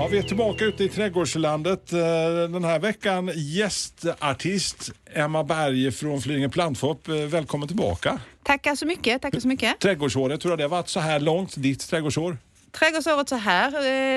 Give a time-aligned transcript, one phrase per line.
[0.00, 1.92] Ja, vi är tillbaka ute i trädgårdslandet.
[1.92, 1.98] Eh,
[2.52, 7.08] Den här veckan gästartist Emma Berg från Flyinge Plantshop.
[7.08, 8.20] Eh, Välkommen tillbaka.
[8.42, 9.22] Tackar så mycket.
[9.22, 9.78] Tackar så mycket.
[9.80, 12.38] Trädgårdsåret, hur har det varit så här långt, ditt trädgårdsår?
[12.72, 13.72] Trädgårdsåret så här,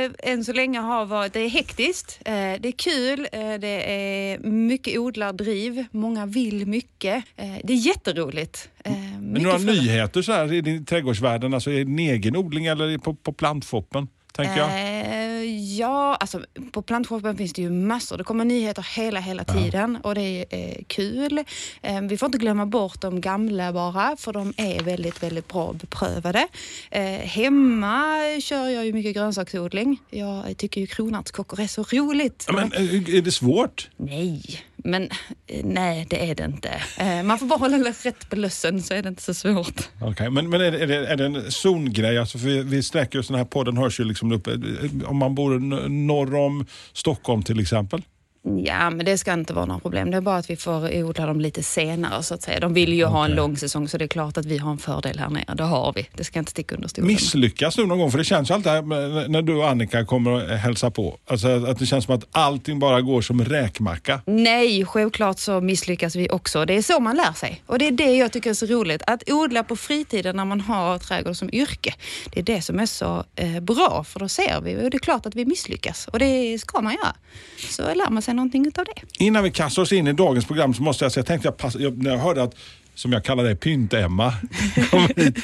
[0.05, 3.27] eh, än så länge har varit, det är hektiskt, det är kul,
[3.61, 7.23] det är mycket odlardriv, många vill mycket.
[7.63, 8.69] Det är jätteroligt.
[8.83, 11.53] Eh, Men några nyheter så här i trädgårdsvärlden?
[11.53, 14.07] Alltså är det en egen odling eller på, på plantfoppen?
[14.35, 14.69] Tänker jag.
[14.69, 18.17] Eh, ja, alltså på plantshoppen finns det ju massor.
[18.17, 21.43] Det kommer nyheter hela, hela tiden och det är eh, kul.
[21.81, 25.73] Eh, vi får inte glömma bort de gamla bara, för de är väldigt, väldigt bra
[25.73, 26.47] beprövade.
[26.91, 30.01] Eh, hemma kör jag ju mycket grönsaksodling.
[30.09, 32.45] Jag tycker ju kronärtskockor är så roligt.
[32.47, 33.89] Ja, men, eh, är det svårt?
[33.97, 34.41] Nej,
[34.83, 35.03] men
[35.47, 36.81] eh, nej det är det inte.
[36.97, 39.89] Eh, man får bara hålla rätt på lössen så är det inte så svårt.
[40.01, 42.17] Okej, Men, men är, det, är, det, är det en zongrej?
[42.17, 44.47] Alltså vi, vi sträcker oss, den här podden hörs ju liksom upp,
[45.05, 48.01] om man bor norr om Stockholm till exempel.
[48.45, 50.11] Ja, men det ska inte vara några problem.
[50.11, 52.59] Det är bara att vi får odla dem lite senare så att säga.
[52.59, 54.77] De vill ju ha en lång säsong så det är klart att vi har en
[54.77, 55.55] fördel här nere.
[55.55, 56.07] Det har vi.
[56.15, 57.07] Det ska inte sticka under stolen.
[57.07, 58.11] Misslyckas du någon gång?
[58.11, 61.17] För det känns ju alltid när du och Annika kommer och hälsa på.
[61.27, 64.21] Alltså att det känns som att allting bara går som räkmacka.
[64.25, 66.65] Nej, självklart så misslyckas vi också.
[66.65, 67.63] Det är så man lär sig.
[67.65, 69.01] Och det är det jag tycker är så roligt.
[69.07, 71.93] Att odla på fritiden när man har trädgård som yrke.
[72.33, 74.75] Det är det som är så eh, bra, för då ser vi.
[74.75, 76.07] Och det är klart att vi misslyckas.
[76.07, 77.13] Och det ska man göra.
[77.69, 79.23] Så lär man sig någonting utav det.
[79.23, 81.57] Innan vi kastar oss in i dagens program så måste jag säga, jag tänkte jag,
[81.57, 82.55] pass, jag när jag hörde att
[82.95, 84.33] som jag kallar dig, Pynt-Emma.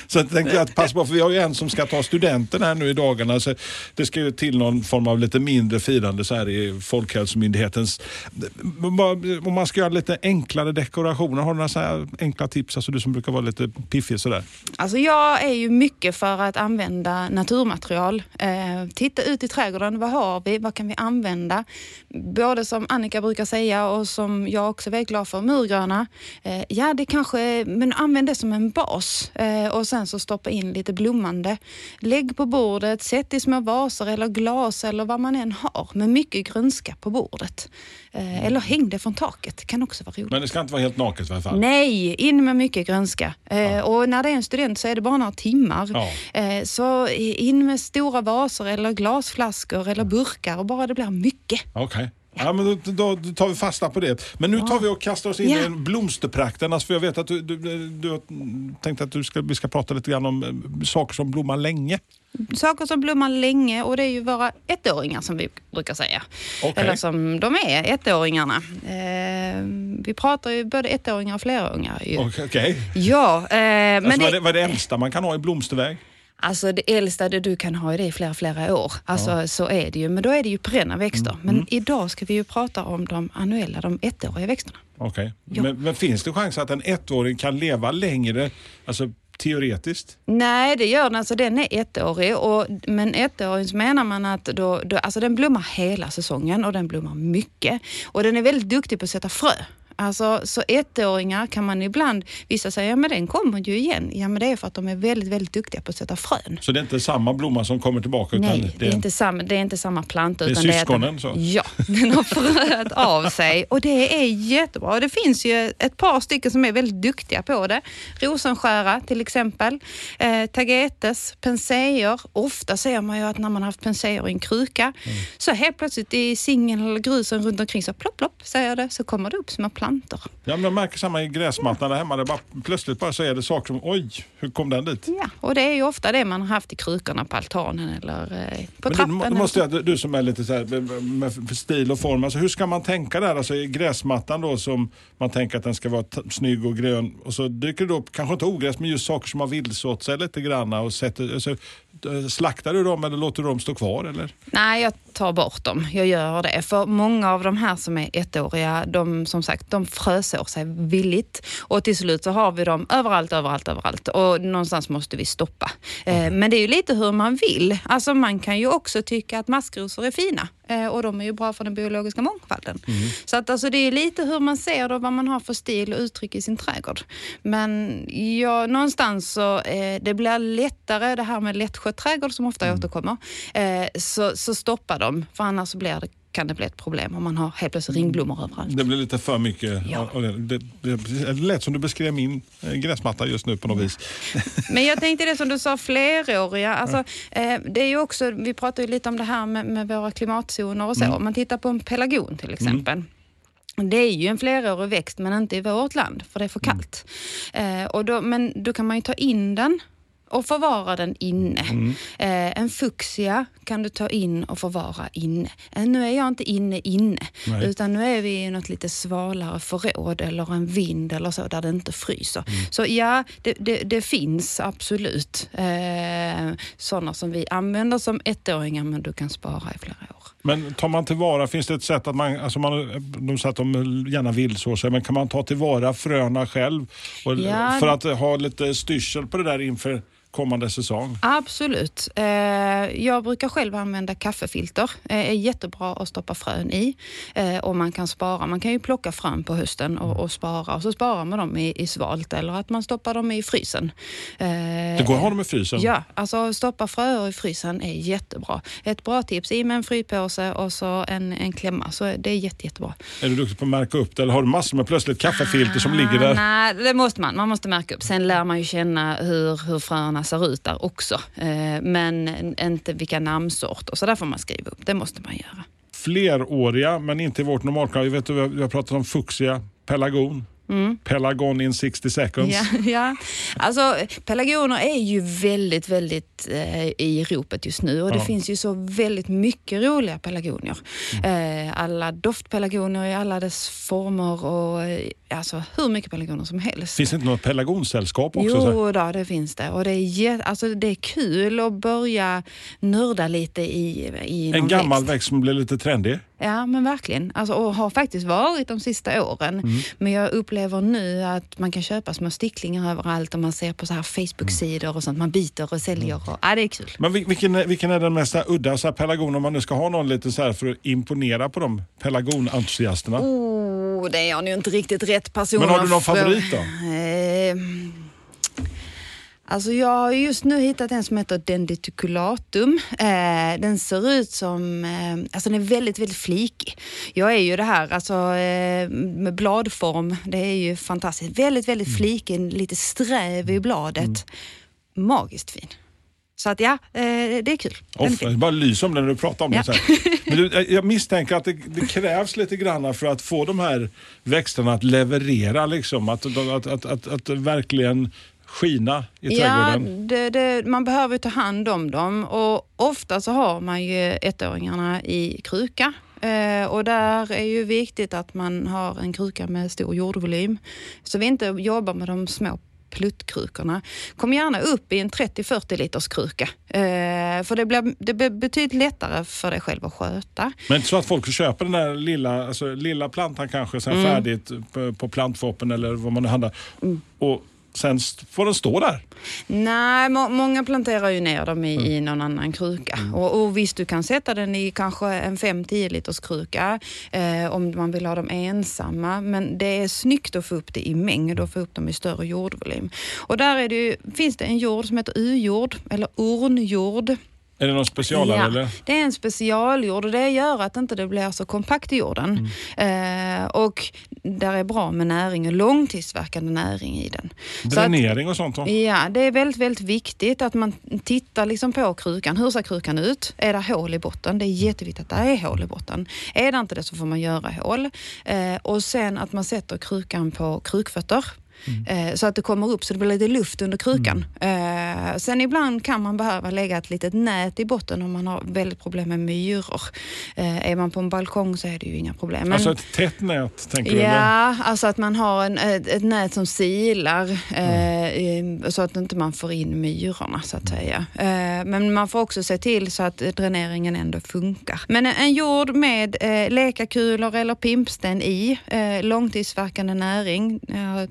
[0.07, 2.63] så jag tänkte att passa på, för vi har ju en som ska ta studenten
[2.63, 3.39] här nu i dagarna.
[3.39, 3.55] Så
[3.95, 8.01] det ska ju till någon form av lite mindre firande så här i Folkhälsomyndighetens...
[9.45, 12.77] Om man ska göra lite enklare dekorationer, har du några så här enkla tips?
[12.77, 14.43] Alltså du som brukar vara lite piffig sådär.
[14.75, 18.23] Alltså jag är ju mycket för att använda naturmaterial.
[18.39, 18.47] Eh,
[18.93, 19.99] titta ut i trädgården.
[19.99, 20.57] Vad har vi?
[20.57, 21.63] Vad kan vi använda?
[22.35, 26.07] Både som Annika brukar säga och som jag också är väldigt glad för, murgröna.
[26.43, 30.49] Eh, ja, det kanske, men använd det som en bas eh, och sen så stoppa
[30.49, 31.57] in lite blommande.
[31.99, 36.09] Lägg på bordet, sätt i små vaser eller glas eller vad man än har med
[36.09, 37.69] mycket grönska på bordet.
[38.11, 40.31] Eh, eller häng det från taket, kan också vara roligt.
[40.31, 41.59] Men det ska inte vara helt naket i alla fall.
[41.59, 43.33] Nej, in med mycket grönska.
[43.45, 45.89] Eh, Och när det är en student så är det bara några timmar.
[45.93, 46.09] Ja.
[46.41, 51.61] Eh, så in med stora vaser eller glasflaskor eller burkar och bara det blir mycket.
[51.73, 52.09] Okej.
[52.39, 54.35] Ja, men då, då, då tar vi fasta på det.
[54.37, 55.59] Men nu tar vi och kastar oss in Ja.
[55.59, 56.73] i en blomsterprakten.
[56.73, 57.57] Alltså för jag vet att du, du,
[57.89, 58.21] du har
[58.81, 61.99] tänkt att du ska, vi ska prata lite grann om eh, saker som blommar länge.
[62.53, 66.21] Saker som blommar länge och det är ju våra ettåringar som vi brukar säga.
[66.63, 66.83] Okej.
[66.83, 68.55] Eller som de är, ettåringarna.
[68.87, 69.63] Eh,
[70.05, 72.01] vi pratar ju både ettåringar och fleråringar.
[72.17, 72.45] Okej.
[72.45, 72.75] Okay.
[72.95, 75.35] Ja, eh, men Alltså, vad, är det, det, vad är det äldsta man kan ha
[75.35, 75.97] i blomsterväg?
[76.41, 78.93] Alltså det äldsta det du kan ha det i flera, flera år.
[79.05, 80.09] Alltså så är det ju.
[80.09, 81.31] Men då är det ju perenna växter.
[81.31, 81.41] Mm.
[81.43, 84.77] Men idag ska vi ju prata om de annuella, de ettåriga växterna.
[84.97, 85.33] Okej.
[85.45, 85.63] Ja.
[85.63, 88.51] Men, men finns det chans att en ettåring kan leva längre,
[88.85, 90.17] alltså teoretiskt?
[90.25, 91.15] Nej, det gör den.
[91.15, 92.37] Alltså den är ettårig.
[92.37, 93.29] Och, men
[93.67, 97.81] så menar man att då, då, alltså den blommar hela säsongen och den blommar mycket.
[98.05, 99.51] Och den är väldigt duktig på att sätta frö.
[99.99, 104.11] Alltså, så ettåringar kan man ibland, vissa säger ja men den kommer ju igen.
[104.13, 106.59] Ja men det är för att de är väldigt, väldigt duktiga på att sätta frön.
[106.61, 108.37] Så det är inte samma blomma som kommer tillbaka?
[108.37, 110.45] Nej, det är, inte samma, det är inte samma planta.
[110.45, 111.27] Det är utan syskonen, att så?
[111.27, 114.93] den, Ja, den har fröat av sig och det är jättebra.
[114.93, 117.81] Och Det finns ju ett par stycken som är väldigt duktiga på det.
[118.21, 119.79] Rosenskära till exempel,
[120.19, 122.19] eh, tagetes, penseer.
[122.33, 125.17] Ofta ser man ju att när man har haft penseer i en kruka Mm.
[125.37, 129.03] så helt plötsligt i singeln eller grusen runt omkring så plopp, plopp säger det, så
[129.03, 129.88] kommer det upp små plantor.
[130.43, 132.15] Ja, men jag märker samma i gräsmattan där hemma.
[132.17, 134.09] Det bara, plötsligt bara så är det saker som, oj,
[134.39, 135.05] hur kom den dit?
[135.07, 138.21] Ja, och det är ju ofta det man har haft i krukorna på altanen eller
[138.51, 139.19] eh, på Men trappen.
[139.33, 142.47] du, måste jag, du- som är lite så här, med, stil och form, alltså hur
[142.47, 143.35] ska man tänka där?
[143.35, 147.33] Alltså i gräsmattan då som man tänker att den ska vara snygg och grön och
[147.33, 150.41] så dyker det upp, kanske inte ogräs, men just saker som har vildsått sig lite
[150.41, 151.55] grann och sätter, alltså,
[152.29, 154.33] slaktar du dem eller låter du dem stå kvar eller?
[154.45, 155.87] Nej, jag tar bort dem.
[155.93, 156.61] Jag gör det.
[156.61, 161.45] För många av de här som är ettåriga, de, som sagt, de frösår sig villigt.
[161.59, 164.07] Och till slut så har vi dem överallt, överallt, överallt.
[164.07, 165.71] Och någonstans måste vi stoppa.
[166.05, 167.77] Eh, men det är ju lite hur man vill.
[167.83, 170.47] Alltså man kan ju också tycka att maskrosor är fina.
[170.69, 172.79] Eh, och de är ju bra för den biologiska mångfalden.
[172.87, 172.99] Mm.
[173.25, 175.53] Så att alltså, det är lite hur man ser det och vad man har för
[175.53, 177.01] stil och uttryck i sin trädgård.
[177.41, 178.03] Men
[178.39, 182.79] ja, någonstans så eh, det blir lättare det här med lättskött trädgård som ofta Mm.
[182.79, 183.17] återkommer.
[183.53, 187.15] Eh, så, så stoppa dem, för annars så blir det, kan det bli ett problem
[187.15, 188.77] om man har helt plötsligt ringblommor överallt.
[188.77, 189.83] Det blir lite för mycket.
[189.89, 190.09] Ja.
[190.13, 193.97] Det, det, det, lät som du beskrev min eh, gräsmatta just nu på något vis.
[194.71, 196.75] Men jag tänkte det som du sa, fleråriga.
[196.75, 196.97] Alltså,
[197.31, 200.11] eh, det är ju också, vi pratade ju lite om det här med, med våra
[200.11, 201.03] klimatzoner och så.
[201.03, 201.15] Mm.
[201.15, 203.03] Om man tittar på en pelargon till exempel.
[203.75, 206.61] Det är ju en flerårig växt men inte i vårt land för det är för
[206.63, 206.77] Mm.
[206.77, 207.05] kallt.
[207.53, 209.79] Eh, och då, men då kan man ju ta in den
[210.31, 211.61] och förvara den inne.
[211.61, 211.89] Mm.
[212.19, 215.49] Eh, en fuchsia kan du ta in och förvara inne.
[215.71, 217.65] Eh, nu är jag inte inne inne, Nej.
[217.65, 221.61] utan nu är vi i något lite svalare förråd eller en vind eller så där
[221.61, 222.43] det inte fryser.
[222.47, 222.59] Mm.
[222.69, 229.01] Så ja, det, det, det finns absolut eh, sådana som vi använder som ettåringar men
[229.01, 230.19] du kan spara i flera år.
[230.41, 233.55] Men tar man tillvara, finns det ett sätt att man, alltså man de sa att
[233.55, 233.73] de
[234.09, 236.85] gärna vildsår sig, men kan man ta tillvara fröna själv?
[237.25, 237.77] Och, Ja.
[237.79, 241.17] För att ha lite styrsel på det där inför kommande säsong?
[241.21, 242.09] Absolut.
[242.15, 242.23] Eh,
[243.05, 244.91] jag brukar själv använda kaffefilter.
[245.03, 246.95] Det är jättebra att stoppa frön i.
[247.35, 248.47] Eh, och man kan spara.
[248.47, 250.75] Man kan ju plocka frön på hösten och, och spara.
[250.75, 253.91] Och så sparar man dem i, i svalt eller att man stoppar dem i frysen.
[254.37, 255.81] Eh, Det går att ha dem i frysen?
[255.81, 258.61] Ja, alltså stoppa fröer i frysen är jättebra.
[258.83, 261.91] Ett bra tips, i med en fryspåse och så en, en klämma.
[261.91, 262.93] Så det är jätte, jättebra.
[263.23, 265.79] Är du duktig på att märka upp det eller har du massor med plötsligt kaffefilter
[265.79, 266.31] som ligger där?
[266.31, 267.35] Ah, Nej, det måste man.
[267.35, 268.03] Man måste märka upp.
[268.03, 271.15] Sen lär man ju känna hur, hur fröna ser ut där också.
[271.35, 272.27] Eh, men
[272.59, 273.95] inte vilka namnsorter.
[273.95, 274.85] Så där får man skriva upp.
[274.85, 275.63] Det måste man göra.
[275.93, 278.13] Fleråriga, men inte i vårt normalklimat.
[278.13, 280.45] Vet, vi har- vi har pratat om fuchsia, pelargon.
[281.03, 282.55] Pelargon in 60 seconds.
[282.71, 282.83] Mm.
[282.89, 283.15] Ja, ja.
[283.57, 283.95] Alltså,
[284.25, 288.23] pelargoner är ju väldigt, väldigt eh, i ropet just nu och det Ja.
[288.25, 290.77] finns ju så väldigt mycket roliga pelargonier.
[291.23, 296.95] Eh, alla doftpelargonier i alla dess former och eh, alltså hur mycket pelargoner som helst.
[296.95, 298.49] Finns det inte något pelargonsällskap också?
[298.73, 299.69] Jo, då, det finns det.
[299.69, 302.43] Och det är, alltså, det är kul att börja
[302.79, 305.13] nörda lite i, i En gammal växt.
[305.13, 306.19] växt som blir lite trendig.
[306.41, 307.31] Ja, men verkligen.
[307.35, 309.59] Alltså, och har faktiskt varit de sista åren.
[309.59, 309.79] Mm.
[309.97, 313.85] Men jag upplever nu att man kan köpa små sticklingar överallt och man ser på
[313.85, 315.17] så här Facebook-sidor och sånt.
[315.17, 316.15] Man byter och säljer.
[316.15, 316.91] Och, ja, det är kul.
[316.99, 319.75] Men vil- vilken, vilken är den mest udda så här pelargon om man nu ska
[319.75, 323.19] ha någon lite så här för att imponera på de pelargonentusiasterna?
[323.19, 326.51] Oh, det är jag nu inte riktigt rätt person Men har du någon frå- favorit
[326.51, 326.57] då?
[326.57, 327.55] Eh,
[329.51, 332.79] Alltså jag har just nu hittat en som heter Denditiculatum.
[332.91, 336.77] Eh, den ser ut som, eh, alltså den är väldigt, väldigt flikig.
[337.13, 341.39] Jag är ju det här, alltså eh, med bladform, det är ju fantastiskt.
[341.39, 341.77] Väldigt, Mm.
[341.77, 344.25] väldigt flikig, lite sträv i bladet.
[344.95, 345.67] Magiskt fin.
[346.35, 347.01] Så att ja, eh,
[347.43, 347.73] det är kul.
[347.97, 349.63] Den är Off, det bara lyser om det när du pratar om Ja.
[349.67, 349.79] det.
[350.25, 353.59] Men du, jag- jag misstänker att det, det krävs lite grann för att få de
[353.59, 353.89] här
[354.23, 355.65] växterna att leverera.
[355.65, 356.09] Liksom.
[356.09, 358.11] Att, att, att, att, att verkligen
[358.49, 360.07] skina i Ja, trädgården.
[360.07, 365.01] det, det, man behöver ta hand om dem och ofta så har man ju ettåringarna
[365.03, 365.93] i kruka.
[366.21, 370.57] Eh, och där är ju viktigt att man har en kruka med stor jordvolym.
[371.03, 372.59] Så vi inte jobbar med de små
[372.89, 373.81] pluttkrukorna.
[374.17, 376.49] Kom gärna upp i en 30-40 liters kruka.
[376.67, 380.51] Eh, för det blir, det blir betydligt lättare för dig själv att sköta.
[380.69, 384.05] Men inte så att folk köper den där lilla, alltså, lilla plantan kanske sen Mm.
[384.05, 386.55] färdigt på, på plantfoppen eller vad man nu handlar.
[387.19, 387.43] Och
[387.79, 388.99] sen får den stå där.
[389.47, 392.99] Nej, må, många planterar ju ner dem i, i någon annan kruka.
[393.13, 396.79] Och, och visst, du kan sätta den i kanske en 5-10 liters kruka
[397.11, 399.21] eh, om man vill ha dem ensamma.
[399.21, 401.93] Men det är snyggt att få upp det i mängd och få upp dem i
[401.93, 402.89] större jordvolym.
[403.17, 407.17] Och där är det ju, finns det en jord som heter U-jord eller ornjord.
[407.61, 408.67] Är det någon specialare Ja, eller?
[408.83, 412.49] Det är en specialjord och det gör att inte det blir så kompakt i jorden.
[412.77, 413.41] Mm.
[413.43, 413.83] Eh, och
[414.23, 417.29] där är bra med näring och långtidsverkande näring i den.
[417.61, 418.55] Så att- Dränering och sånt?
[418.55, 418.69] Då?
[418.69, 420.73] Ja, det är väldigt, väldigt viktigt att man
[421.03, 422.37] tittar liksom på krukan.
[422.37, 423.33] Hur ser krukan ut?
[423.37, 424.37] Är det hål i botten?
[424.39, 426.07] Det är jätteviktigt att det är hål i botten.
[426.33, 427.89] Är det inte det så får man göra hål.
[428.25, 431.25] Eh, och sen att man sätter krukan på krukfötter.
[431.87, 434.25] Eh, så att det kommer upp så det blir lite luft under krukan.
[434.41, 438.43] Eh, sen ibland kan man behöva lägga ett litet nät i botten om man har
[438.45, 439.81] väldigt problem med myror.
[440.35, 442.41] Eh, är man på en balkong så är det ju inga problem.
[442.43, 443.97] Men- Alltså ett tätt nät tänker du?
[443.99, 444.15] eller?
[444.15, 447.29] Ja, alltså att man har en, ett, ett nät som silar
[448.17, 451.05] i- så att inte man får in myrorna så att säga.
[451.13, 454.81] Eh, men man får också se till så att dräneringen ändå funkar.
[454.87, 460.59] Men en, jord med eh, lekakulor eller pimpsten i, eh, långtidsverkande näring,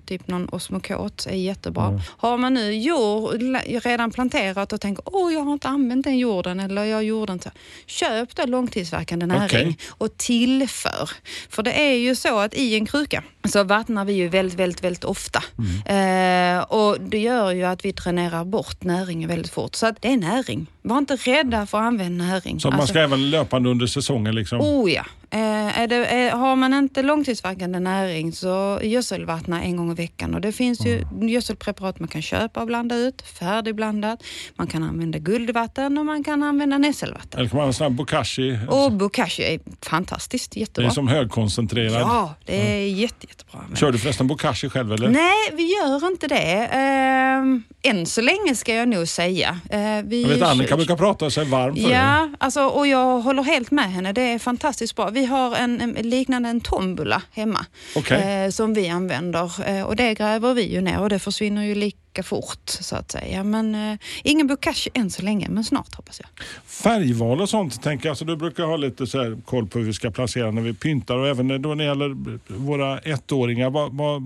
[0.07, 2.01] typ någon någon osmokot är jättebra.
[2.07, 3.43] Har man nu jord,
[3.85, 7.51] redan planterat och tänker åh jag har inte använt den jorden eller jag gjorde inte.
[7.87, 9.79] Köp då långtidsverkande näring Okej.
[9.89, 11.11] och tillför.
[11.51, 14.85] För det är ju så att i en kruka så vattnar vi ju väldigt, väldigt,
[14.85, 15.43] väldigt ofta.
[15.87, 19.75] Eh, och det gör ju att vi dränerar bort näringen väldigt fort.
[19.75, 20.67] Så att det är näring.
[20.89, 22.61] Var inte rädda för att använda näring.
[22.61, 24.61] Så man Alltså- ska även löpande under säsongen liksom?
[24.61, 25.05] Oh ja.
[25.31, 30.35] Eh, är det, är, har man inte långtidsverkande näring så gödselvattna en gång i veckan.
[30.35, 34.23] Och det finns ju gödselpreparat man kan köpa och blanda ut, färdigblandat.
[34.57, 37.41] Man kan använda guldvatten och man kan använda nässelvatten.
[37.41, 38.59] Eller kan man använda bokashi?
[38.69, 40.91] Och bokashi är fantastiskt, det jättebra.
[40.91, 42.03] är som högkoncentrerad.
[42.03, 43.65] Ja, det är jätte, jättebra.
[43.69, 45.09] Men- Kör du förresten bokashi själv eller?
[45.09, 46.69] Nej, vi gör inte det.
[46.73, 49.61] Eh, än så länge ska jag nog säga.
[49.71, 51.91] Eh, vi Jag vet Annika brukar prata sig varm för.
[51.91, 54.13] Ja, alltså, och jag håller helt med henne.
[54.13, 55.11] Det är fantastiskt bra.
[55.11, 57.67] Vi har en, en liknande en tombola hemma
[57.97, 58.45] Okej.
[58.45, 61.75] eh, som vi använder eh, och det gräver vi ju ner och det försvinner ju
[61.75, 63.45] lika fort så att säga.
[63.45, 66.29] Men eh, ingen bokashi än så länge, men snart hoppas jag.
[66.67, 68.13] Färgval och sånt tänker jag.
[68.13, 70.75] Alltså, du brukar ha lite så här koll på hur vi ska placera när vi
[70.75, 72.17] pyntar och även då när det gäller
[72.47, 73.71] våra ettåringar.
[73.71, 74.23] Vad, vad,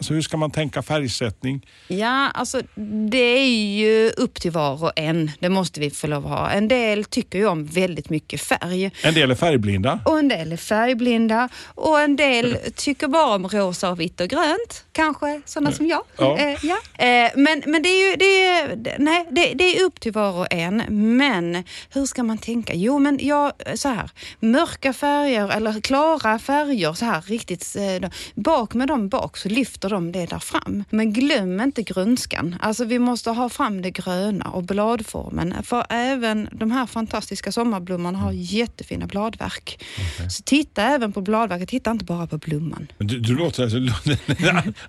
[0.00, 1.66] alltså, hur ska man tänka färgsättning?
[1.88, 2.62] Ja, alltså
[3.10, 5.30] det är ju upp till var och en.
[5.40, 6.50] Det måste vi få lov att ha.
[6.50, 8.90] En del tycker ju om väldigt mycket färg.
[9.02, 10.00] En del är färgblinda.
[10.04, 14.28] Och en del är färgblinda och en del tycker bara om rosa och vitt och
[14.28, 14.84] grönt.
[14.92, 16.02] Kanske sådana som jag.
[16.16, 16.38] Ja.
[16.38, 17.04] Eh, ja.
[17.04, 20.38] Eh, men men det, är ju, det, är, nej, det, det är upp till var
[20.38, 20.82] och en.
[21.16, 22.74] Men hur ska man tänka?
[22.74, 28.74] Jo, men jag, så här, mörka färger eller klara färger, så här riktigt, eh, bak
[28.74, 30.84] med dem bak så lyfter de det där fram.
[30.90, 32.56] Men glöm inte grönskan.
[32.60, 35.54] Alltså vi måste ha fram det gröna och bladformen.
[35.62, 39.84] För även de här fantastiska sommarblommorna har jättefina bladverk.
[40.30, 42.86] Så titta även på bladverket, titta inte bara på blomman.
[42.98, 43.78] Du, du låter alltså,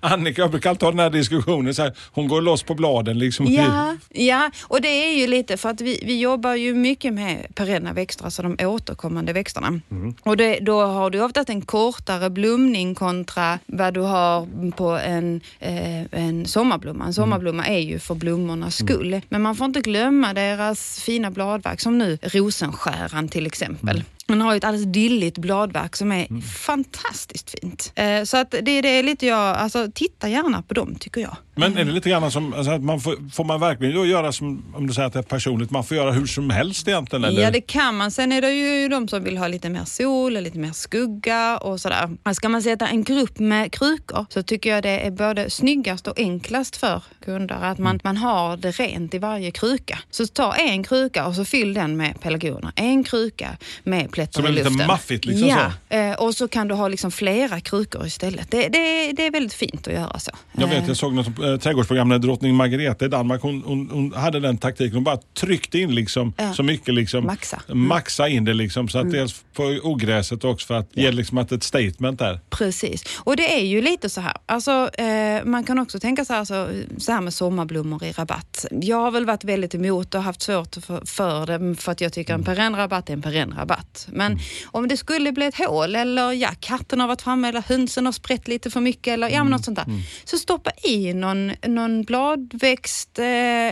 [0.00, 1.74] Annika jag brukar alltid ha den här diskussionen.
[1.74, 3.18] Så här, hon går loss på bladen.
[3.18, 3.46] Liksom.
[3.46, 7.54] Ja, ja, och det är ju lite för att vi, vi jobbar ju mycket med
[7.54, 9.80] perenna växter, alltså de återkommande växterna.
[10.22, 15.40] Och det, då har du oftast en kortare blomning kontra vad du har på en,
[15.60, 17.04] eh, en sommarblomma.
[17.06, 19.20] En sommarblomma är ju för blommornas skull.
[19.28, 24.04] Men man får inte glömma deras fina bladverk, som nu rosenskäran till exempel.
[24.32, 27.92] Man har ju ett alldeles dilligt bladverk som är fantastiskt fint.
[27.94, 31.36] Eh, så att det, det är lite jag, alltså titta gärna på dem tycker jag.
[31.54, 34.32] Men är det lite grann som, alltså, att man får, får man verkligen då göra
[34.32, 37.24] som, om du säger att det är personligt, man får göra hur som helst egentligen?
[37.24, 37.42] Eller?
[37.42, 38.10] Ja, det kan man.
[38.10, 41.58] Sen är det ju de som vill ha lite mer sol och lite mer skugga
[41.58, 42.10] och sådär.
[42.24, 46.08] Men Ska man sätta en grupp med krukor så tycker jag det är både snyggast
[46.08, 49.98] och enklast för kunder att man, man har det rent i varje kruka.
[50.10, 52.72] Så ta en kruka och så fyll den med pelargoner.
[52.76, 54.86] En kruka med plättar Som är lite luften.
[54.86, 58.50] maffigt liksom ja, eh, och så kan du ha liksom flera krukor istället.
[58.50, 60.30] Det, det, det är väldigt fint att göra så.
[60.52, 63.90] Jag vet, Eh, jag såg något eh, trädgårdsprogram när drottning Margareta i Danmark, hon, hon,
[63.92, 64.94] hon hade den taktiken.
[64.94, 66.54] Hon bara tryckte in liksom, Ja.
[66.54, 66.94] så mycket.
[66.94, 67.62] Liksom, Maxa.
[67.68, 67.88] Mm.
[67.88, 71.52] Maxa in det liksom, så att dels på ogräset också för att ge liksom att
[71.52, 72.40] ett statement där.
[72.50, 73.04] Precis.
[73.18, 74.36] Och det är ju lite så här.
[74.46, 78.66] Alltså, eh, man kan också tänka så här, så, så här med sommarblommor i rabatt.
[78.70, 82.12] Jag har väl varit väldigt emot och haft svårt för, för det för att jag
[82.12, 84.08] tycker en perennrabatt är en perennrabatt.
[84.12, 88.06] Men om det skulle bli ett hål eller ja, katten har varit framme eller hönsen
[88.06, 89.86] har sprätt lite för mycket eller ja, men något sånt där.
[90.24, 93.24] Så stoppa i någon, någon bladväxt eh,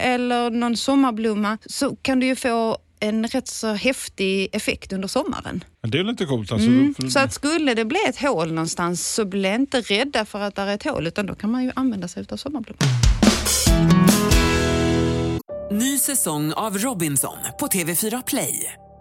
[0.07, 5.65] eller någon sommarblomma så kan du ju få en rätt så häftig effekt under sommaren.
[5.83, 6.53] Det är lite coolt.
[6.53, 6.95] Alltså, Mm.
[7.11, 10.63] Så att skulle det bli ett hål någonstans så bli inte rädda för att det
[10.63, 12.85] är ett hål utan då kan man ju använda sig av sommarblommor.
[15.73, 18.73] Ny säsong av Robinson på TV4 Play.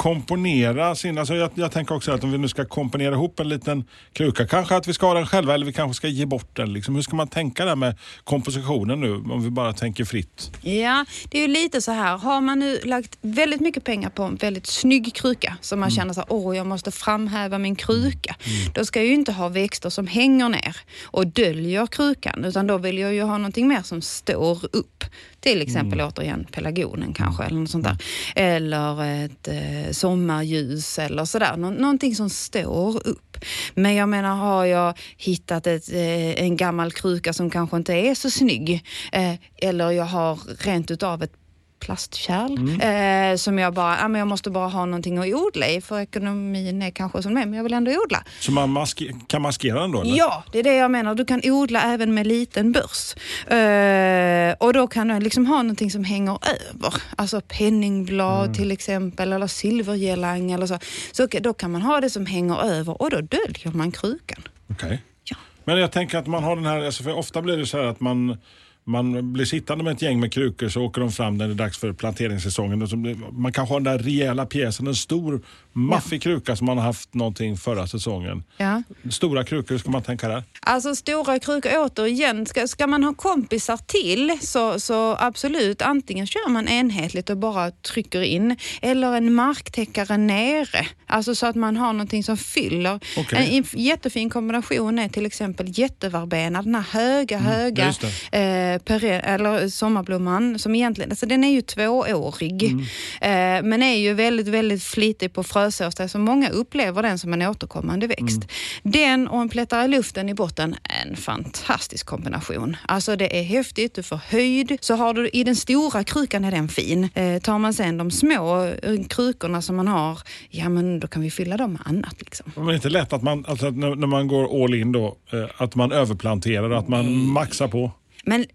[0.00, 1.18] komponera sin...
[1.18, 4.46] Alltså jag, jag tänker också att om vi nu ska komponera ihop en liten kruka,
[4.46, 6.72] kanske att vi ska ha den själva eller vi kanske ska ge bort den.
[6.72, 6.94] Liksom.
[6.94, 10.50] Hur ska man tänka där med kompositionen nu om vi bara tänker fritt?
[10.62, 12.18] Ja, det är ju lite så här.
[12.18, 15.96] Har man nu lagt väldigt mycket pengar på en väldigt snygg kruka som man Mm.
[15.96, 18.36] känner så här, åh jag måste framhäva min kruka.
[18.74, 22.78] Då ska jag ju inte ha växter som hänger ner och döljer krukan utan då
[22.78, 25.04] vill jag ju ha någonting mer som står upp.
[25.40, 27.96] Till exempel återigen pelargonen kanske eller något sånt där.
[28.34, 31.56] Eller ett eh, sommarljus eller sådär.
[31.56, 33.36] Nå- någonting som står upp.
[33.74, 38.14] Men jag menar har jag hittat ett, eh, en gammal kruka som kanske inte är
[38.14, 41.32] så snygg eh, eller jag har rent utav ett
[41.80, 45.80] plastkärl eh, som jag bara, ja, men jag måste bara ha någonting att odla i
[45.80, 48.24] för ekonomin är kanske som den men jag vill ändå odla.
[48.40, 50.00] Så man maske, kan maskera den då?
[50.00, 50.16] Eller?
[50.16, 51.14] Ja, det är det jag menar.
[51.14, 53.14] Du kan odla även med liten börs.
[53.52, 56.38] Eh, och då kan du liksom ha någonting som hänger
[56.72, 56.94] över.
[57.16, 60.78] Alltså penningblad till exempel eller silvergelang eller så.
[61.12, 64.42] Så då kan man ha det som hänger över och då döljer man krukan.
[64.70, 65.02] Okej.
[65.24, 65.36] Ja.
[65.64, 67.84] Men jag tänker att man har den här, alltså för ofta blir det så här
[67.84, 68.36] att man
[68.84, 71.56] man blir sittande med ett gäng med krukor så åker de fram när det är
[71.56, 72.82] dags för planteringssäsongen.
[72.82, 76.66] Och så blir, man kanske har den där rejäla pjäsen, en stor maffig kruka som
[76.66, 78.44] man har haft någonting förra säsongen.
[78.56, 78.82] Ja.
[79.10, 80.44] Stora krukor, hur ska man tänka där?
[80.60, 86.48] Alltså stora krukor återigen, ska, ska man ha kompisar till så, så absolut, antingen kör
[86.48, 90.86] man enhetligt och bara trycker in eller en marktäckare nere.
[91.06, 93.00] Alltså så att man har någonting som fyller.
[93.16, 93.56] Okej.
[93.58, 99.68] En jättefin kombination är till exempel jätteverbena, den här höga, höga just eh, pere, eller
[99.68, 102.80] sommarblomman som egentligen, alltså den är ju tvåårig Mm.
[103.20, 107.42] eh, men är ju väldigt, väldigt flitig på frösårsdag så många upplever den som en
[107.42, 108.42] återkommande växt.
[108.42, 108.48] Mm.
[108.82, 112.76] Den och en plättare i luften i botten, en fantastisk kombination.
[112.88, 114.78] Alltså det är häftigt, du får höjd.
[114.80, 117.08] Så har du i den stora krukan är den fin.
[117.14, 120.18] Eh, tar man sen de små eh, krukorna som man har,
[120.50, 122.52] ja men då kan vi fylla dem med annat liksom.
[122.56, 125.44] Men det är inte lätt att man, alltså, när, man går all in då, eh,
[125.56, 127.90] att man överplanterar, att man maxar på.
[128.24, 128.46] Men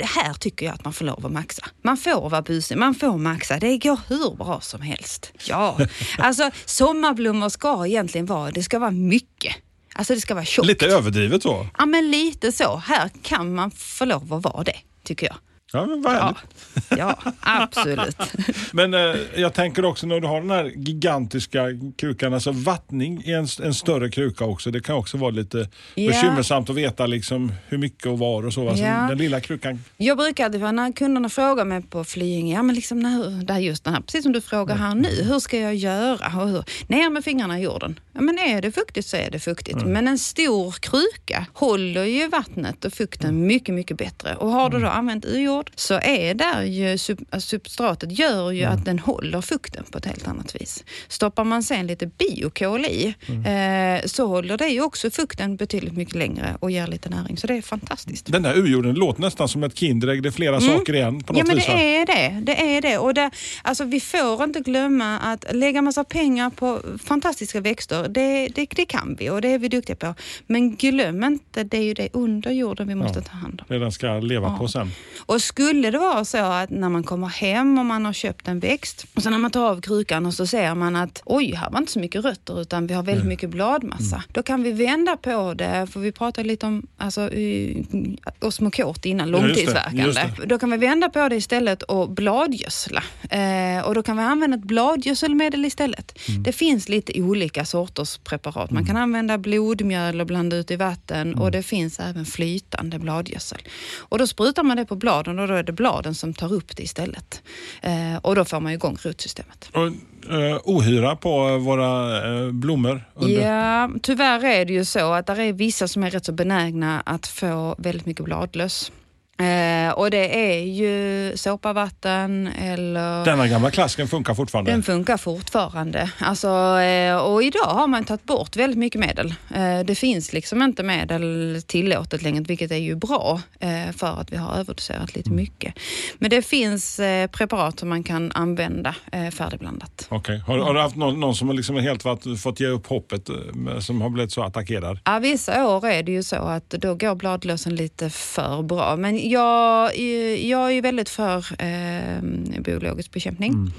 [0.00, 1.66] här tycker jag att man får lov att maxa.
[1.82, 3.58] Man får vara busig, man får maxa.
[3.58, 5.32] Det går hur bra som helst.
[5.48, 5.78] Ja,
[6.18, 9.56] alltså sommarblommor ska egentligen vara, det ska vara mycket.
[9.94, 10.68] Alltså det ska vara tjockt.
[10.68, 11.66] Lite överdrivet så.
[11.78, 12.76] Ja, men lite så.
[12.76, 15.36] Här kan man få lov att vara det, tycker jag.
[15.72, 16.34] Ja, men vad Ja,
[16.88, 18.16] ja absolut.
[18.72, 19.00] Men eh,
[19.36, 21.66] jag tänker också när du har den här gigantiska
[21.98, 24.70] krukan, alltså vattning i en, en större kruka också.
[24.70, 26.08] Det kan också vara lite Ja.
[26.10, 28.68] bekymmersamt att veta liksom hur mycket och var och så.
[28.68, 29.06] Alltså, Ja.
[29.08, 29.84] Den lilla krukan.
[29.96, 33.58] Jag brukar alltid, när kunderna frågar mig på Flyinge, ja men liksom när, det är
[33.58, 36.40] just det här, precis som du frågar här nu, hur ska jag göra?
[36.42, 36.64] Och hur?
[36.88, 38.00] Ner med fingrarna i jorden.
[38.12, 39.86] Ja, men är det fuktigt så är det fuktigt.
[39.86, 44.34] Men en stor kruka håller ju vattnet och fukten mycket, mycket bättre.
[44.34, 45.24] Och har du då använt
[45.60, 50.06] urjord så är där ju alltså substratet gör ju att den håller fukten på ett
[50.06, 50.84] helt annat vis.
[51.08, 56.14] Stoppar man sen lite biokol i eh, så håller det ju också fukten betydligt mycket
[56.14, 57.36] längre och ger lite näring.
[57.36, 58.26] Så det är fantastiskt.
[58.32, 60.22] Den där urjorden låter nästan som ett Kinderägg.
[60.22, 61.46] Det är flera saker igen på något Mm.
[61.46, 61.66] Ja men vis.
[61.66, 62.40] det är det.
[62.44, 62.98] det, är det.
[62.98, 63.30] Och det
[63.62, 68.84] alltså, vi får inte glömma att lägga massa pengar på fantastiska växter, det, det, det
[68.86, 70.14] kan vi och det är vi duktiga på.
[70.46, 73.24] Men glöm inte, det är ju det under jorden vi måste Ja.
[73.24, 73.66] ta hand om.
[73.68, 74.58] Det den ska leva Ja.
[74.58, 74.90] på sen.
[75.26, 78.60] Och skulle det vara så att när man kommer hem och man har köpt en
[78.60, 81.70] växt och sen när man tar av krukan och så ser man att oj, här
[81.70, 84.22] var inte så mycket rötter utan vi har väldigt mycket bladmassa.
[84.32, 87.30] Då kan vi vända på det, för vi pratade lite om alltså,
[88.40, 90.02] osmokot innan, Ja, just det, långtidsverkande.
[90.02, 90.46] just det.
[90.46, 93.02] Då kan vi vända på det istället och bladgödsla.
[93.30, 96.18] Eh, och då kan vi använda ett bladgödselmedel istället.
[96.28, 96.42] Mm.
[96.42, 98.70] Det finns lite olika sorters preparat.
[98.70, 101.40] Man kan använda blodmjöl och blanda ut i vatten Mm.
[101.40, 103.58] och det finns även flytande bladgödsel.
[103.98, 106.76] Och då sprutar man det på bladen och då är det bladen som tar upp
[106.76, 107.42] det istället.
[107.82, 109.70] Eh, och då får man igång rotsystemet.
[109.72, 109.86] Och,
[110.34, 113.04] eh, ohyra på eh, våra eh, blommor.
[113.14, 113.40] Under.
[113.40, 117.00] Ja, tyvärr är det ju så att det är vissa som är rätt så benägna
[117.00, 118.92] att få väldigt mycket bladlöss.
[119.40, 123.24] Eh, och det är ju såpavatten eller...
[123.24, 124.70] Denna gamla klasken funkar fortfarande.
[124.70, 126.10] Den funkar fortfarande.
[126.18, 126.48] Alltså,
[126.80, 129.34] eh, och idag har man tagit bort väldigt mycket medel.
[129.54, 134.32] Eh, Det finns liksom inte medel tillåtet längre, vilket är ju bra eh, för att
[134.32, 135.74] vi har överdoserat lite mycket.
[136.18, 140.06] Men det finns eh, preparat som man kan använda eh, färdigblandat.
[140.08, 140.38] Okej.
[140.46, 143.28] Har, har du haft någon, någon som liksom helt varit, fått ge upp hoppet,
[143.80, 144.98] som har blivit så attackerad?
[145.04, 148.96] Ja, vissa år är det ju så att då går bladlösen lite för bra.
[148.96, 149.98] Men jag,
[150.38, 152.22] jag är väldigt för eh,
[152.60, 153.72] biologisk bekämpning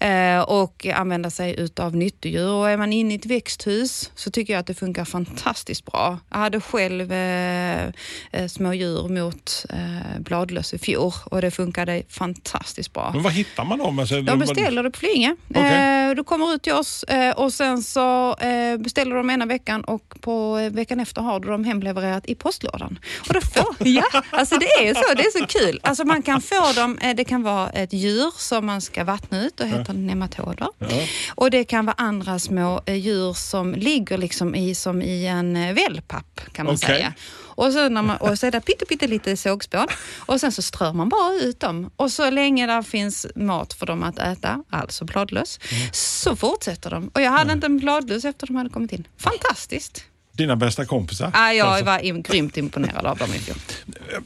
[0.00, 0.38] mm.
[0.38, 2.50] eh, och använda sig utav nyttodjur.
[2.50, 6.18] Och är man inne i ett växthus så tycker jag att det funkar fantastiskt bra.
[6.30, 7.86] Jag hade själv eh,
[8.32, 13.10] eh små djur mot eh, bladlöss i fjol och det funkade fantastiskt bra.
[13.14, 13.98] Men var hittar man dem?
[13.98, 15.36] Alltså, de beställer det på Flyinge.
[15.48, 16.08] Okay.
[16.10, 18.36] Eh, du kommer ut till oss eh, och sen så
[18.78, 22.98] beställer de ena veckan och på veckan efter har du dem hemlevererat i postlådan.
[23.28, 25.14] Och då får, ja, alltså det är så.
[25.14, 25.80] Det är så kul.
[25.82, 29.46] Alltså man kan få dem, eh, det kan vara ett djur som man ska vattna
[29.46, 29.92] ut och heter ja.
[29.92, 30.68] nematoder.
[30.78, 30.86] Ja.
[31.34, 35.56] Och det kan vara andra små eh, djur som ligger liksom i, som i en
[35.56, 36.96] eh, wellpapp kan man okay.
[36.96, 37.14] säga.
[37.54, 39.86] Och så, när man, och så är det pytte, pytte lite sågspån
[40.18, 41.90] och sen så strör man bara ut dem.
[41.96, 45.88] Och så länge det finns mat för dem att äta, alltså bladlöss, mm.
[45.92, 47.10] så fortsätter de.
[47.14, 47.56] Och jag hade mm.
[47.56, 49.08] inte en bladlöss efter de hade kommit in.
[49.18, 50.04] Fantastiskt!
[50.32, 51.30] Dina bästa kompisar?
[51.34, 51.84] Ja, jag alltså.
[51.84, 53.56] var im grymt imponerad av dem i fjol.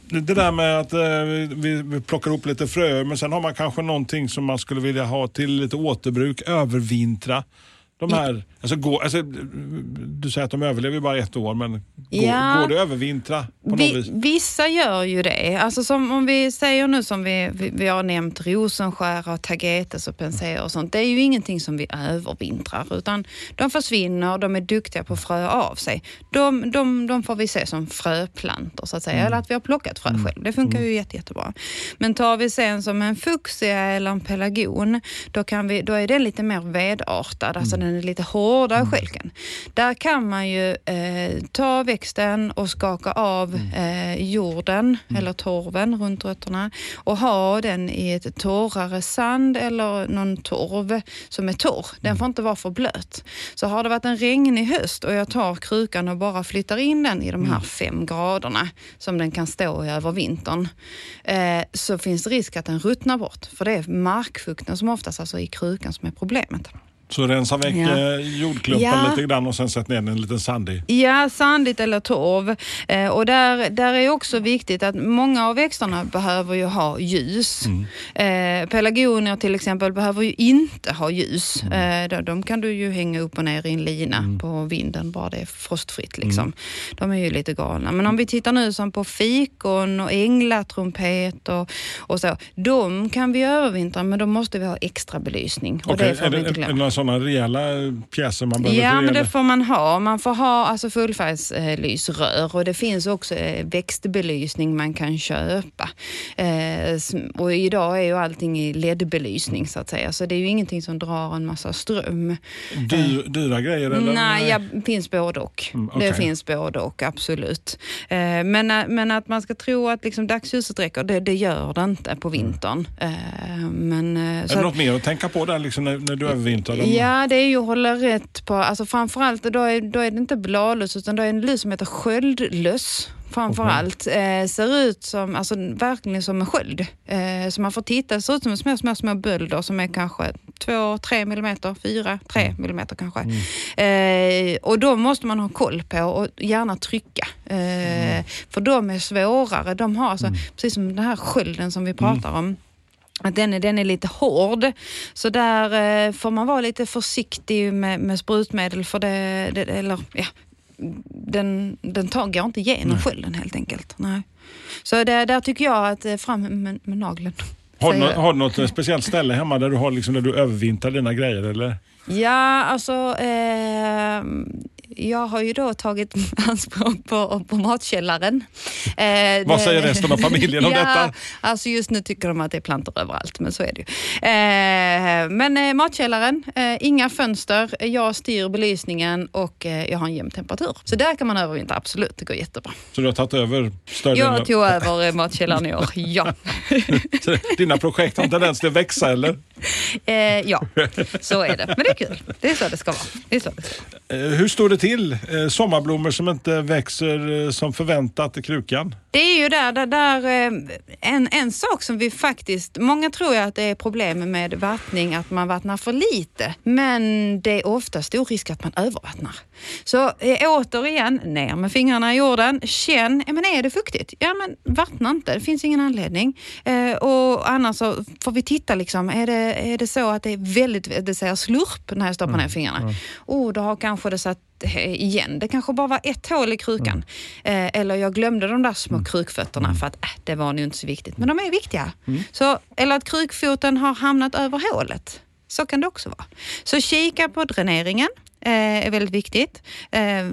[0.08, 1.00] Det där med att eh,
[1.56, 4.80] vi, vi plockar upp lite fröer, men sen har man kanske någonting som man skulle
[4.80, 7.44] vilja ha till lite återbruk, övervintra.
[7.98, 12.54] De här, alltså, gå, alltså, du säger att de överlever bara ett år, men ja.
[12.54, 13.46] går, går det övervintra?
[13.70, 14.08] På vi, vis?
[14.08, 15.56] Vissa gör ju det.
[15.56, 20.08] Alltså som om vi säger nu som vi, vi, vi har nämnt rosenskär och tagetes
[20.08, 20.92] och penseer och sånt.
[20.92, 25.24] Det är ju ingenting som vi övervintrar utan de försvinner, de är duktiga på att
[25.24, 26.02] frö av sig.
[26.32, 29.26] De, de, de får vi se som fröplantor så att säga, mm.
[29.26, 30.24] eller att vi har plockat frö mm.
[30.24, 30.42] själv.
[30.42, 30.88] Det funkar mm.
[30.88, 31.52] ju jätte, jättebra.
[31.98, 36.08] Men tar vi sen som en fuchsia eller en pelargon, då, kan vi, då är
[36.08, 37.56] den lite mer vedartad.
[37.56, 38.90] Alltså den är lite hårdare mm.
[38.90, 39.30] skälken.
[39.74, 43.72] Där kan man ju eh, ta växten och skaka av mm.
[43.72, 45.18] eh, jorden mm.
[45.18, 51.48] eller torven runt rötterna och ha den i ett torrare sand eller någon torv som
[51.48, 51.86] är torr.
[52.00, 52.18] Den mm.
[52.18, 53.24] får inte vara för blöt.
[53.54, 57.02] Så har det varit en regnig höst och jag tar krukan och bara flyttar in
[57.02, 57.62] den i de här mm.
[57.62, 58.68] fem graderna
[58.98, 60.68] som den kan stå i över vintern
[61.24, 63.46] eh, så finns det risk att den ruttnar bort.
[63.46, 66.68] För det är markfukten som oftast alltså är i krukan som är problemet.
[67.08, 67.98] Så rensa väck ja.
[67.98, 69.10] Eh, jordklumpen ja.
[69.10, 70.82] lite grann och sen sätt ner den en liten sandig?
[70.86, 72.56] Ja, sandigt eller torv.
[72.88, 77.66] Eh, och där, där är också viktigt att många av växterna behöver ju ha ljus.
[77.66, 78.62] Mm.
[78.62, 81.62] Eh, pelargonier till exempel behöver ju inte ha ljus.
[81.62, 82.12] Mm.
[82.12, 84.38] Eh, de kan du ju hänga upp och ner i en lina mm.
[84.38, 86.18] på vinden, bara det är frostfritt.
[86.18, 86.44] Liksom.
[86.44, 86.54] Mm.
[86.94, 87.92] De är ju lite galna.
[87.92, 92.36] Men om vi tittar nu som på fikon och änglatrumpet och, och så.
[92.54, 95.82] De kan vi övervintra men då måste vi ha extra belysning.
[95.86, 96.08] Och okay.
[96.08, 97.60] det får vi inte glömma sådana rejäla
[98.10, 98.82] pjäser man behöver?
[98.82, 99.98] Ja, men det får man ha.
[99.98, 105.90] Man får ha alltså fullfärgslysrör och det finns också eh, växtbelysning man kan köpa.
[106.36, 106.98] Eh,
[107.34, 110.82] och idag är ju allting i LED-belysning så att säga, så det är ju ingenting
[110.82, 112.36] som drar en massa ström.
[112.90, 114.12] Dyr, eh, dyra grejer eller?
[114.12, 115.64] Nej, ja, finns både och.
[115.74, 116.08] Mm, okay.
[116.08, 117.78] Det finns både och, absolut.
[118.44, 122.16] Men, men att man ska tro att liksom dagsljuset räcker, det, det gör det inte
[122.16, 122.88] på vintern.
[123.72, 126.76] Men, är det något mer att tänka på där liksom när, när du övervintrar?
[126.94, 130.18] Ja, det är ju att hålla rätt på, alltså framförallt då är, då är det
[130.18, 134.06] inte bladlöss utan då är det en lus som heter sköldlöss framförallt.
[134.06, 134.42] Okay.
[134.42, 136.86] Eh, ser ut som, alltså verkligen som en sköld.
[137.06, 140.32] Eh, så man får titta, ser ut som små, små, små bölder som är kanske
[140.60, 142.62] 2-3 millimeter, 4-3 mm.
[142.62, 143.20] millimeter kanske.
[143.20, 144.54] Mm.
[144.54, 147.28] Eh, och de måste man ha koll på och gärna trycka.
[147.46, 148.24] Eh, mm.
[148.50, 149.74] För de är svårare.
[149.74, 150.38] De har alltså, mm.
[150.54, 152.44] precis som den här skölden som vi pratar mm.
[152.44, 152.56] om,
[153.20, 154.72] att den är, den är lite hård.
[155.14, 159.98] Så där eh, får man vara lite försiktig med, med sprutmedel för det, det eller
[160.12, 160.24] ja,
[161.08, 163.94] den, den tar, går inte igenom skölden helt enkelt.
[163.96, 164.22] Nej.
[164.82, 167.32] Så det, där tycker jag att eh, fram med, med nageln.
[167.80, 170.90] Har du, har du något speciellt ställe hemma där du, har liksom, där du övervintrar
[170.90, 171.76] dina grejer eller?
[172.06, 174.22] Ja, alltså eh,
[174.96, 176.14] jag har ju då tagit
[176.48, 178.44] anspråk på, på matkällaren.
[178.96, 181.12] Eh, Vad säger resten av familjen om ja, detta?
[181.40, 183.86] Alltså just nu tycker de att det är plantor överallt, men så är det ju.
[184.16, 190.14] Eh, men eh, matkällaren, eh, inga fönster, jag styr belysningen och eh, jag har en
[190.14, 190.76] jämn temperatur.
[190.84, 192.16] Så där kan man övervintra, absolut.
[192.16, 192.72] Det går jättebra.
[192.92, 196.34] Så du har tagit över större Jag tog över matkällaren i år, ja.
[197.58, 199.38] dina projekt har en tendens till att växa, eller?
[200.04, 200.62] Eh, ja,
[201.20, 201.66] så är det.
[201.66, 202.22] Men det är kul.
[202.40, 203.00] Det är så det ska vara.
[203.28, 203.72] Det är så det ska
[204.08, 204.30] vara.
[204.30, 208.94] hur står det till till eh, sommarblommor som inte växer eh, som förväntat i krukan?
[209.10, 210.52] Det är ju där, där, där eh,
[211.00, 215.14] en, en sak som vi faktiskt, många tror ju att det är problem med vattning,
[215.14, 216.54] att man vattnar för lite.
[216.62, 217.02] Men
[217.40, 219.36] det är ofta stor risk att man övervattnar.
[219.84, 224.14] Så återigen, ner med fingrarna i jorden, känn, ja, men är det fuktigt?
[224.18, 226.38] Ja men vattna inte, det finns ingen anledning.
[226.64, 230.30] Eh, och annars så får vi titta liksom, är det, är det så att det
[230.30, 232.42] är väldigt, det säger slurp när jag stoppar mm.
[232.42, 232.78] ner fingrarna?
[232.78, 232.94] Mm.
[233.26, 235.38] Oh, då har kanske det satt igen.
[235.38, 237.04] Det kanske bara var ett hål i krukan.
[237.44, 240.76] Eh, eller jag glömde de där små krukfötterna för att äh, det var nu inte
[240.76, 241.18] så viktigt.
[241.18, 241.92] Men de är viktiga.
[242.32, 245.20] Så, eller att krukfoten har hamnat över hålet.
[245.48, 246.24] Så kan det också vara.
[246.64, 248.08] Så kika på dräneringen
[248.40, 249.62] eh, är väldigt viktigt.
[249.90, 250.28] Eh,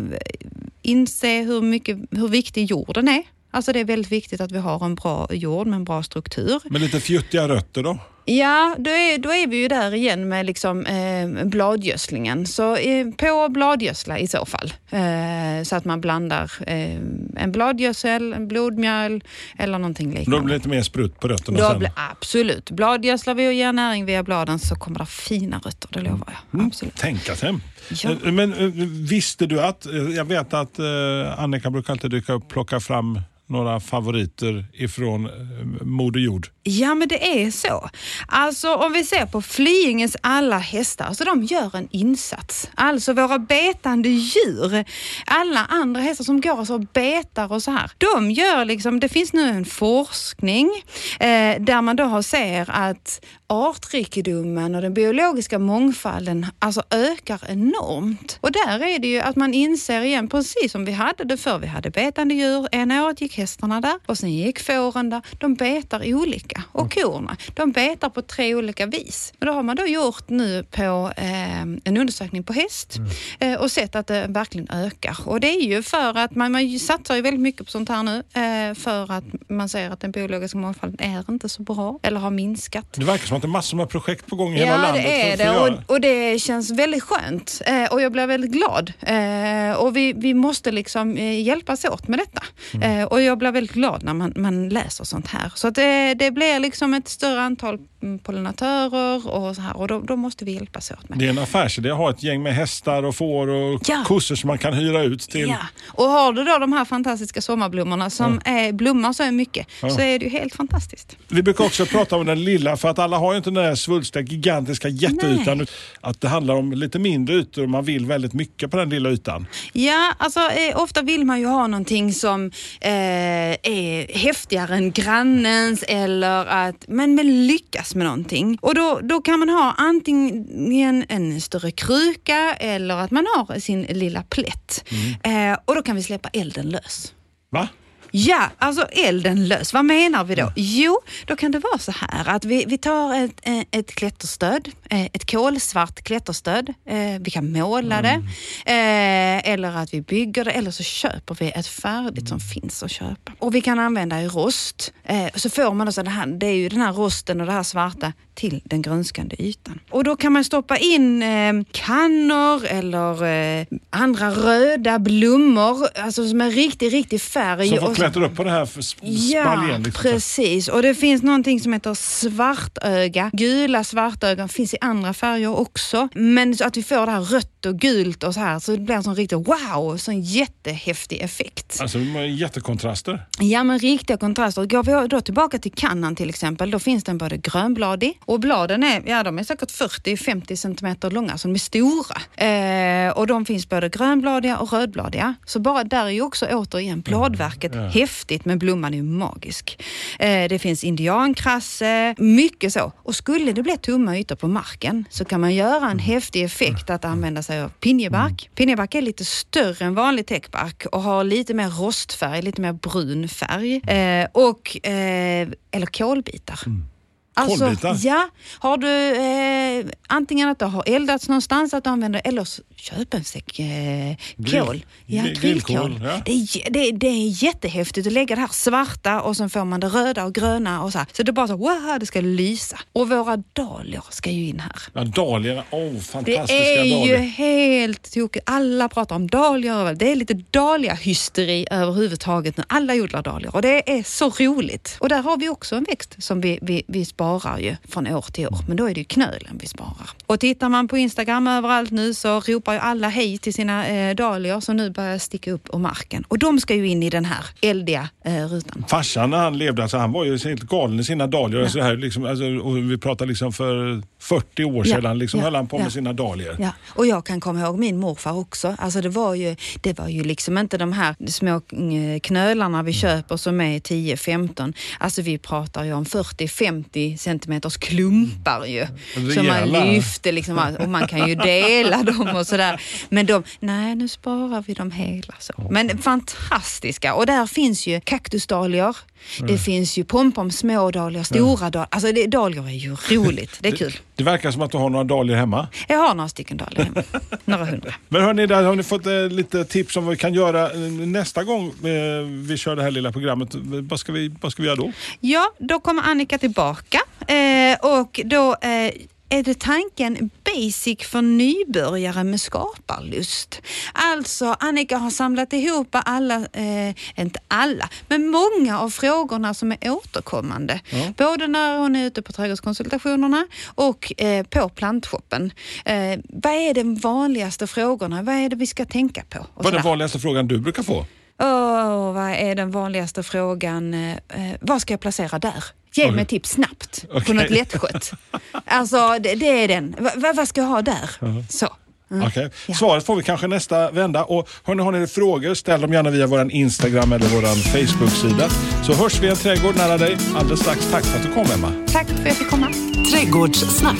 [0.81, 3.23] inse hur, mycket, hur viktig jorden är.
[3.53, 6.59] Alltså det är väldigt viktigt att vi har en bra jord med en bra struktur.
[6.69, 7.99] Med lite fjuttiga rötter då?
[8.25, 12.45] Ja, då är, då är vi ju där igen med liksom, eh, bladgödslingen.
[12.45, 14.73] Så eh, på bladgödsla i så fall.
[14.89, 16.95] Eh, så att man blandar eh,
[17.35, 19.23] en bladgödsel, en blodmjöl
[19.57, 20.41] eller någonting Då liknande.
[20.45, 21.79] blir det lite mer sprutt på rötterna Då sen.
[21.79, 22.71] blir, absolut.
[22.71, 26.53] Bladgödslar vi och ger näring via bladen så kommer det fina rötter, det lovar jag.
[26.59, 26.67] Mm.
[26.67, 26.95] Absolut.
[26.95, 27.53] Tänka sig.
[27.91, 28.11] Ja.
[28.11, 30.79] Eh, men eh, visste du att, eh, jag vet att
[31.37, 35.29] Annika brukar alltid dyka upp och plocka fram några favoriter ifrån
[35.81, 36.47] Moder Jord.
[36.65, 37.89] Ja, men det är så.
[38.27, 42.69] Alltså om vi ser på Flyinges alla hästar, så de gör en insats.
[42.75, 44.85] Alltså våra betande djur,
[45.25, 47.91] alla andra hästar som går och betar och så här.
[47.97, 50.69] De gör liksom, det finns nu en forskning
[51.19, 58.37] eh, där man då har ser att artrikedomen och den biologiska mångfalden alltså ökar enormt.
[58.41, 61.59] Och där är det ju att man inser igen, precis som vi hade det förr,
[61.59, 65.21] vi hade betande djur, ena året gick hästarna där och sen gick fåren där.
[65.39, 69.33] De betar olika och korna, de betar på tre olika vis.
[69.39, 72.97] Och då har man då gjort nu på eh, en undersökning på häst
[73.39, 75.17] eh, och sett att det verkligen ökar.
[75.25, 78.03] Och det är ju för att man, man satsar ju väldigt mycket på sånt här
[78.03, 82.19] nu eh, för att man ser att den biologiska mångfalden är inte så bra eller
[82.19, 82.93] har minskat.
[82.93, 85.03] Det verkar som att det är massor med projekt på gång i hela Ja, landet.
[85.03, 88.93] det är det och, och det känns väldigt skönt eh, och jag blir väldigt glad.
[89.01, 92.43] Eh, och vi, vi måste liksom eh, hjälpas åt med detta.
[92.73, 93.07] Mm.
[93.07, 95.51] Och jag blir väldigt glad när man, man läser sånt här.
[95.55, 99.87] Så att det, det blir liksom ett större antal mm, pollinatörer och så här och
[99.87, 102.43] då, då måste vi hjälpas åt med Det är en affärsidé att ha ett gäng
[102.43, 104.03] med hästar och får och Ja.
[104.07, 105.49] kossor som man kan hyra ut till.
[105.49, 110.01] Ja, och har du då de här fantastiska sommarblommorna som är, blommar så mycket så
[110.01, 111.17] är det ju helt fantastiskt.
[111.27, 113.75] Vi brukar också prata om den lilla, för att alla har ju inte den där
[113.75, 115.67] svulstiga, gigantiska jätteytan.
[116.01, 119.09] Att det handlar om lite mindre ytor och man vill väldigt mycket på den lilla
[119.09, 119.47] ytan.
[119.73, 122.51] Ja, alltså eh, ofta vill man ju ha någonting som
[122.81, 122.91] eh,
[123.63, 128.57] är häftigare än grannens eller att men, men lyckas med någonting.
[128.61, 133.81] Och då, då kan man ha antingen en större kruka eller att man har sin
[133.81, 134.85] lilla plätt.
[135.23, 137.13] Eh, och då kan vi släppa elden lös.
[137.49, 137.67] Va?
[138.15, 139.73] Ja, alltså elden lös.
[139.73, 140.51] Vad menar vi då?
[140.55, 144.69] Jo, då kan det vara så här att vi, vi tar ett, eh, ett klätterstöd,
[144.89, 146.69] eh, ett kolsvart klätterstöd.
[146.89, 148.21] Eh, Vi kan måla det
[148.65, 152.91] eh, eller att vi bygger det eller så köper vi ett färdigt som finns att
[152.91, 153.31] köpa.
[153.39, 154.93] Och vi kan använda i rost.
[155.35, 157.63] Så får man alltså det här, det är ju den här rosten och det här
[157.63, 159.79] svarta till den grönskande ytan.
[159.89, 161.23] Och då kan man stoppa in
[161.71, 167.69] kannor eller andra röda blommor, alltså som är riktig, riktig färg.
[167.95, 168.69] Så- klättra upp på det här
[169.01, 169.83] Ja, spaljen.
[169.83, 170.01] Liksom.
[170.01, 170.67] precis.
[170.67, 173.29] Och det finns någonting som heter svartöga.
[173.33, 176.09] Gula svartögon finns i andra färger också.
[176.13, 178.77] Men så att vi får det här rött och gult och så här, så det
[178.77, 181.77] blir en sån riktig wow, sån jättehäftig effekt.
[181.81, 183.25] Alltså jättekontraster.
[183.39, 184.65] Ja, men riktiga kontraster.
[184.65, 188.83] Går vi då tillbaka till kannan till exempel, då finns den både grönbladig och bladen
[188.83, 192.43] är, ja, de är säkert 40-50 centimeter långa, så de är stora.
[192.47, 195.35] Eh, och de finns både grönbladiga och rödbladiga.
[195.45, 199.83] Så bara där är ju också återigen bladverket häftigt, men blomman är ju magisk.
[200.19, 202.91] Eh, det finns indiankrasse, mycket så.
[202.95, 206.89] Och skulle det bli tomma ytor på marken så kan man göra en häftig effekt
[206.89, 208.49] att använda sig av pinjebark.
[208.55, 213.29] Pinjebark är lite större än vanlig täckbark och har lite mer rostfärg, lite mer brun
[213.29, 213.81] färg.
[213.87, 216.59] Eh, och, eh, eller kolbitar.
[217.35, 217.97] Alltså, Kolbitar?
[218.03, 218.29] ja.
[218.59, 223.13] Har du eh, antingen att det har eldats någonstans, att du använder eller så köp
[223.13, 223.65] en säck eh,
[224.65, 224.85] kol.
[225.05, 225.99] Ja, grill- grillkol.
[226.03, 226.21] ja.
[226.25, 229.79] Det, är, det, det är jättehäftigt att lägga det här svarta och sen får man
[229.79, 231.07] det röda och gröna och så här.
[231.13, 232.79] Så det är bara så, wow, det ska lysa.
[232.93, 234.75] Och våra dahlior ska ju in här.
[234.93, 237.17] Ja, dahlierna, åh Det fantastiska är ju dahlior.
[237.17, 238.49] helt tokigt.
[238.49, 239.93] Alla pratar om dahlior.
[239.93, 242.63] Det är lite dahlia-hysteri överhuvudtaget nu.
[242.67, 244.97] Alla odlar dahlior och det är så roligt.
[244.99, 247.22] Och där har vi också en växt som vi, vi, vi sparar
[247.59, 248.59] ju från år till år.
[248.67, 250.09] Men då är det ju knölen vi sparar.
[250.25, 254.15] Och tittar man på Instagram överallt nu så ropar ju alla hej till sina eh,
[254.15, 256.23] dahlior som nu börjar sticka upp ur marken.
[256.27, 258.85] Och de ska ju in i den här eldiga eh, rutan.
[258.87, 261.61] Farsan när han levde, alltså, han var ju helt galen i sina dahlior.
[261.61, 262.43] Alltså, det här, liksom, alltså,
[262.89, 265.89] vi pratar liksom för 40 år Ja, sedan liksom, ja, höll han på med ja.
[265.89, 266.55] sina dahlior.
[266.59, 268.75] Ja, och jag kan komma ihåg min morfar också.
[268.79, 272.93] Alltså det var ju, det var ju liksom inte de här små eh, knölarna vi
[272.93, 274.73] köper som är 10-15.
[274.97, 278.87] Alltså vi pratar ju om 40-50 centimeters klumpar ju.
[279.13, 279.83] Som man Rejäla.
[279.83, 282.81] lyfte liksom, och man kan ju dela dem och sådär.
[283.09, 285.53] Men de, nej nu sparar vi dem hela så.
[285.69, 288.97] Men fantastiska och där finns ju kaktusdahlior,
[289.47, 291.87] det finns ju pompom smådahlior, stora dahlior.
[291.91, 293.93] Alltså det, dahlior är ju roligt, det är kul.
[294.15, 295.67] Det verkar som att du har några dahlior hemma.
[295.87, 297.03] Jag har några stycken dahlior hemma,
[297.45, 297.93] några hundra.
[298.09, 300.79] Men hörni, där har ni fått eh, lite tips om vad vi kan göra eh,
[300.91, 303.49] nästa gång eh, vi kör det här lilla programmet.
[303.63, 304.91] Vad ska vi, vad ska vi göra då?
[305.19, 306.99] Ja, då kommer Annika tillbaka
[307.81, 308.93] och då eh,
[309.29, 313.61] är det tanken basic för nybörjare med skaparlust.
[313.93, 319.89] Alltså Annika har samlat ihop alla, eh, inte alla, men många av frågorna som är
[319.89, 320.79] återkommande.
[321.17, 325.51] Både när hon är ute på trädgårdskonsultationerna och eh, på plantshoppen.
[325.85, 328.21] Eh, vad är de vanligaste frågorna?
[328.21, 329.45] Vad är det vi ska tänka på?
[329.53, 331.05] Vad är den vanligaste frågan du brukar få?
[331.41, 333.93] Åh, vad är den vanligaste frågan?
[333.93, 335.63] Eh, eh, vad ska jag placera där?
[335.95, 337.35] Ge mig tips snabbt på Okej.
[337.35, 338.11] något lättskött.
[338.65, 339.95] Alltså, det, det är den.
[339.99, 341.09] Va, vad ska jag ha där?
[341.49, 341.67] Så.
[342.11, 342.31] Mm.
[342.67, 342.73] Ja.
[342.73, 344.23] Svaret får vi kanske nästa vända.
[344.23, 348.49] Och hörni, har ni frågor, ställ dem gärna via vår Instagram eller vår Facebook-sida.
[348.83, 350.87] Så hörs vi i en trädgård nära dig alldeles strax.
[350.91, 351.71] Tack för att du kom Emma.
[351.87, 352.67] Tack för att jag fick komma.
[353.11, 353.99] Trädgårdssnack.